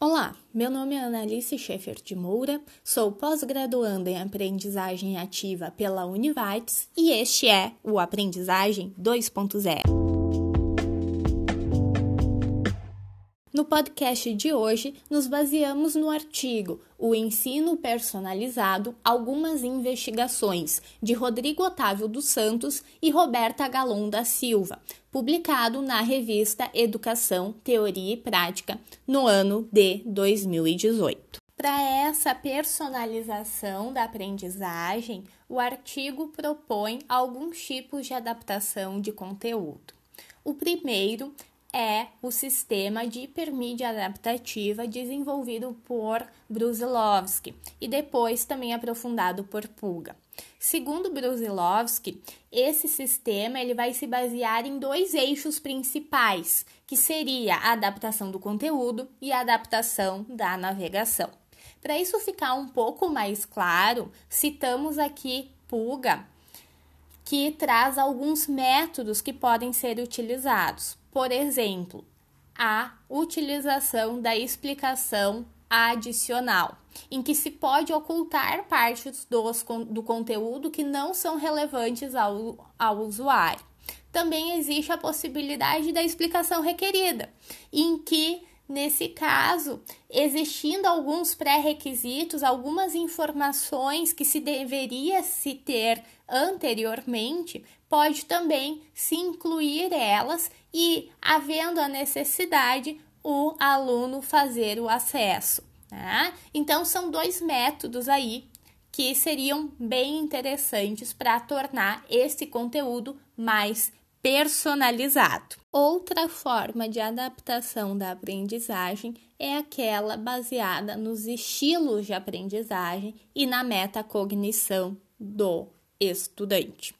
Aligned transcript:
Olá, 0.00 0.34
meu 0.52 0.70
nome 0.70 0.96
é 0.96 1.02
Analice 1.02 1.56
Schaeffer 1.56 1.94
de 2.02 2.14
Moura, 2.14 2.60
sou 2.82 3.12
pós-graduanda 3.12 4.10
em 4.10 4.20
aprendizagem 4.20 5.16
ativa 5.16 5.70
pela 5.70 6.04
Univates 6.04 6.88
e 6.96 7.10
este 7.12 7.48
é 7.48 7.72
o 7.82 7.98
Aprendizagem 7.98 8.94
2.0. 9.00 10.03
No 13.54 13.64
podcast 13.64 14.34
de 14.34 14.52
hoje, 14.52 14.96
nos 15.08 15.28
baseamos 15.28 15.94
no 15.94 16.10
artigo 16.10 16.80
O 16.98 17.14
Ensino 17.14 17.76
Personalizado 17.76 18.96
Algumas 19.04 19.62
Investigações, 19.62 20.82
de 21.00 21.12
Rodrigo 21.12 21.62
Otávio 21.62 22.08
dos 22.08 22.24
Santos 22.24 22.82
e 23.00 23.10
Roberta 23.10 23.68
Galon 23.68 24.10
da 24.10 24.24
Silva, 24.24 24.82
publicado 25.08 25.80
na 25.82 26.00
revista 26.00 26.68
Educação, 26.74 27.54
Teoria 27.62 28.14
e 28.14 28.16
Prática, 28.16 28.76
no 29.06 29.24
ano 29.24 29.68
de 29.70 30.02
2018. 30.04 31.38
Para 31.56 31.80
essa 31.80 32.34
personalização 32.34 33.92
da 33.92 34.02
aprendizagem, 34.02 35.22
o 35.48 35.60
artigo 35.60 36.26
propõe 36.26 37.02
alguns 37.08 37.64
tipos 37.64 38.04
de 38.04 38.14
adaptação 38.14 39.00
de 39.00 39.12
conteúdo. 39.12 39.94
O 40.42 40.54
primeiro 40.54 41.32
é 41.74 42.06
o 42.22 42.30
sistema 42.30 43.04
de 43.04 43.22
hipermídia 43.22 43.88
adaptativa 43.88 44.86
desenvolvido 44.86 45.76
por 45.84 46.24
Brusilovski 46.48 47.52
e 47.80 47.88
depois 47.88 48.44
também 48.44 48.72
aprofundado 48.72 49.42
por 49.42 49.66
Puga. 49.66 50.16
Segundo 50.56 51.12
Brusilovski, 51.12 52.22
esse 52.50 52.86
sistema 52.86 53.60
ele 53.60 53.74
vai 53.74 53.92
se 53.92 54.06
basear 54.06 54.64
em 54.64 54.78
dois 54.78 55.14
eixos 55.14 55.58
principais, 55.58 56.64
que 56.86 56.96
seria 56.96 57.56
a 57.56 57.72
adaptação 57.72 58.30
do 58.30 58.38
conteúdo 58.38 59.08
e 59.20 59.32
a 59.32 59.40
adaptação 59.40 60.24
da 60.28 60.56
navegação. 60.56 61.28
Para 61.82 61.98
isso 61.98 62.18
ficar 62.20 62.54
um 62.54 62.68
pouco 62.68 63.08
mais 63.10 63.44
claro, 63.44 64.12
citamos 64.28 64.96
aqui 64.96 65.50
Puga, 65.66 66.24
que 67.24 67.52
traz 67.52 67.96
alguns 67.96 68.46
métodos 68.46 69.20
que 69.20 69.32
podem 69.32 69.72
ser 69.72 69.98
utilizados. 69.98 70.96
Por 71.10 71.32
exemplo, 71.32 72.04
a 72.56 72.92
utilização 73.08 74.20
da 74.20 74.36
explicação 74.36 75.46
adicional, 75.68 76.76
em 77.10 77.22
que 77.22 77.34
se 77.34 77.50
pode 77.50 77.92
ocultar 77.92 78.64
partes 78.64 79.26
dos, 79.28 79.64
do 79.88 80.02
conteúdo 80.02 80.70
que 80.70 80.84
não 80.84 81.14
são 81.14 81.36
relevantes 81.36 82.14
ao, 82.14 82.70
ao 82.78 82.98
usuário. 82.98 83.64
Também 84.12 84.56
existe 84.56 84.92
a 84.92 84.98
possibilidade 84.98 85.92
da 85.92 86.02
explicação 86.02 86.62
requerida, 86.62 87.32
em 87.72 87.98
que 87.98 88.42
Nesse 88.68 89.08
caso, 89.08 89.82
existindo 90.08 90.88
alguns 90.88 91.34
pré-requisitos, 91.34 92.42
algumas 92.42 92.94
informações 92.94 94.12
que 94.12 94.24
se 94.24 94.40
deveria 94.40 95.22
se 95.22 95.54
ter 95.54 96.02
anteriormente, 96.26 97.62
pode 97.88 98.24
também 98.24 98.82
se 98.94 99.14
incluir 99.14 99.92
elas 99.92 100.50
e, 100.72 101.10
havendo 101.20 101.78
a 101.78 101.88
necessidade, 101.88 102.98
o 103.22 103.54
aluno 103.58 104.22
fazer 104.22 104.80
o 104.80 104.88
acesso. 104.88 105.62
Né? 105.90 106.32
Então, 106.52 106.84
são 106.84 107.10
dois 107.10 107.40
métodos 107.42 108.08
aí 108.08 108.44
que 108.90 109.14
seriam 109.14 109.70
bem 109.78 110.18
interessantes 110.18 111.12
para 111.12 111.38
tornar 111.40 112.04
esse 112.08 112.46
conteúdo 112.46 113.18
mais 113.36 113.92
personalizado. 114.24 115.56
Outra 115.70 116.30
forma 116.30 116.88
de 116.88 116.98
adaptação 116.98 117.94
da 117.94 118.12
aprendizagem 118.12 119.12
é 119.38 119.58
aquela 119.58 120.16
baseada 120.16 120.96
nos 120.96 121.26
estilos 121.26 122.06
de 122.06 122.14
aprendizagem 122.14 123.14
e 123.34 123.46
na 123.46 123.62
metacognição 123.62 124.96
do 125.20 125.68
estudante. 126.00 126.94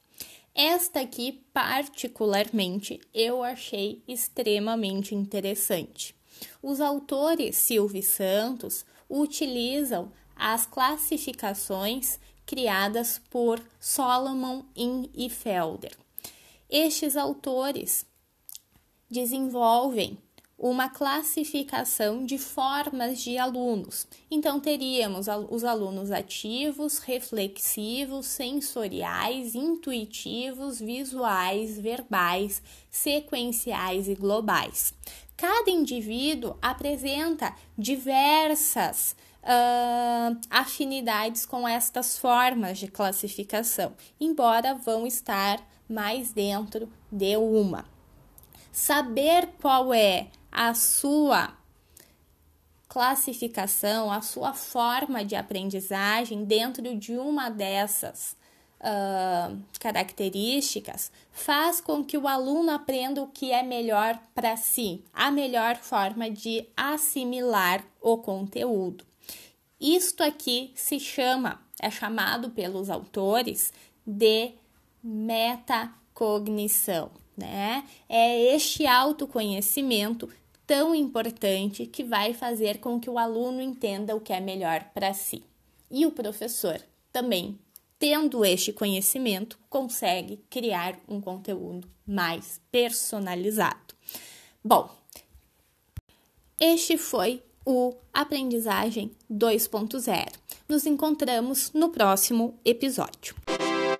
Esta 0.53 0.99
aqui, 0.99 1.43
particularmente, 1.51 3.01
eu 3.11 3.41
achei 3.41 4.03
extremamente 4.07 5.15
interessante. 5.15 6.15
Os 6.61 6.79
autores 6.79 7.55
Silvio 7.55 8.03
Santos 8.03 8.85
utilizam 9.09 10.11
as 10.35 10.67
classificações 10.67 12.19
criadas 12.45 13.19
por 13.31 13.59
Solomon 13.79 14.61
e 14.75 15.27
Felder. 15.27 16.04
Estes 16.77 17.15
autores 17.15 18.05
desenvolvem 19.09 20.17
uma 20.57 20.89
classificação 20.89 22.25
de 22.25 22.37
formas 22.37 23.21
de 23.21 23.37
alunos. 23.37 24.05
Então, 24.29 24.59
teríamos 24.59 25.27
os 25.49 25.63
alunos 25.63 26.11
ativos, 26.11 26.97
reflexivos, 26.97 28.25
sensoriais, 28.25 29.55
intuitivos, 29.55 30.81
visuais, 30.81 31.79
verbais, 31.79 32.61
sequenciais 32.91 34.09
e 34.09 34.13
globais. 34.15 34.93
Cada 35.37 35.71
indivíduo 35.71 36.57
apresenta 36.61 37.55
diversas 37.77 39.15
uh, 39.43 40.37
afinidades 40.49 41.45
com 41.45 41.65
estas 41.65 42.17
formas 42.17 42.77
de 42.79 42.89
classificação, 42.89 43.93
embora 44.19 44.73
vão 44.73 45.07
estar 45.07 45.65
mais 45.87 46.31
dentro 46.31 46.89
de 47.11 47.37
uma. 47.37 47.85
Saber 48.71 49.49
qual 49.61 49.93
é 49.93 50.27
a 50.51 50.73
sua 50.73 51.53
classificação, 52.87 54.11
a 54.11 54.21
sua 54.21 54.53
forma 54.53 55.23
de 55.25 55.35
aprendizagem 55.35 56.45
dentro 56.45 56.95
de 56.95 57.17
uma 57.17 57.49
dessas 57.49 58.37
uh, 58.79 59.61
características 59.79 61.11
faz 61.31 61.81
com 61.81 62.03
que 62.03 62.17
o 62.17 62.27
aluno 62.27 62.71
aprenda 62.71 63.21
o 63.21 63.27
que 63.27 63.51
é 63.51 63.63
melhor 63.63 64.19
para 64.33 64.55
si, 64.55 65.03
a 65.13 65.29
melhor 65.31 65.75
forma 65.75 66.29
de 66.29 66.67
assimilar 66.75 67.83
o 68.01 68.17
conteúdo. 68.17 69.03
Isto 69.79 70.23
aqui 70.23 70.71
se 70.75 70.99
chama, 70.99 71.61
é 71.81 71.91
chamado 71.91 72.49
pelos 72.51 72.89
autores 72.89 73.73
de 74.05 74.53
metacognição, 75.05 77.11
né? 77.37 77.83
É 78.09 78.55
este 78.55 78.87
autoconhecimento 78.87 80.27
tão 80.65 80.95
importante 80.95 81.85
que 81.85 82.03
vai 82.03 82.33
fazer 82.33 82.79
com 82.79 82.99
que 82.99 83.09
o 83.09 83.19
aluno 83.19 83.61
entenda 83.61 84.15
o 84.15 84.21
que 84.21 84.33
é 84.33 84.39
melhor 84.39 84.83
para 84.93 85.13
si. 85.13 85.43
E 85.91 86.07
o 86.07 86.11
professor 86.11 86.81
também, 87.13 87.59
tendo 87.99 88.43
este 88.43 88.73
conhecimento, 88.73 89.59
consegue 89.69 90.43
criar 90.49 90.97
um 91.07 91.21
conteúdo 91.21 91.87
mais 92.05 92.59
personalizado. 92.71 93.93
Bom, 94.63 94.89
este 96.59 96.97
foi 96.97 97.43
o 97.63 97.93
Aprendizagem 98.11 99.11
2.0. 99.31 100.33
Nos 100.67 100.85
encontramos 100.85 101.71
no 101.73 101.89
próximo 101.89 102.59
episódio. 102.65 103.35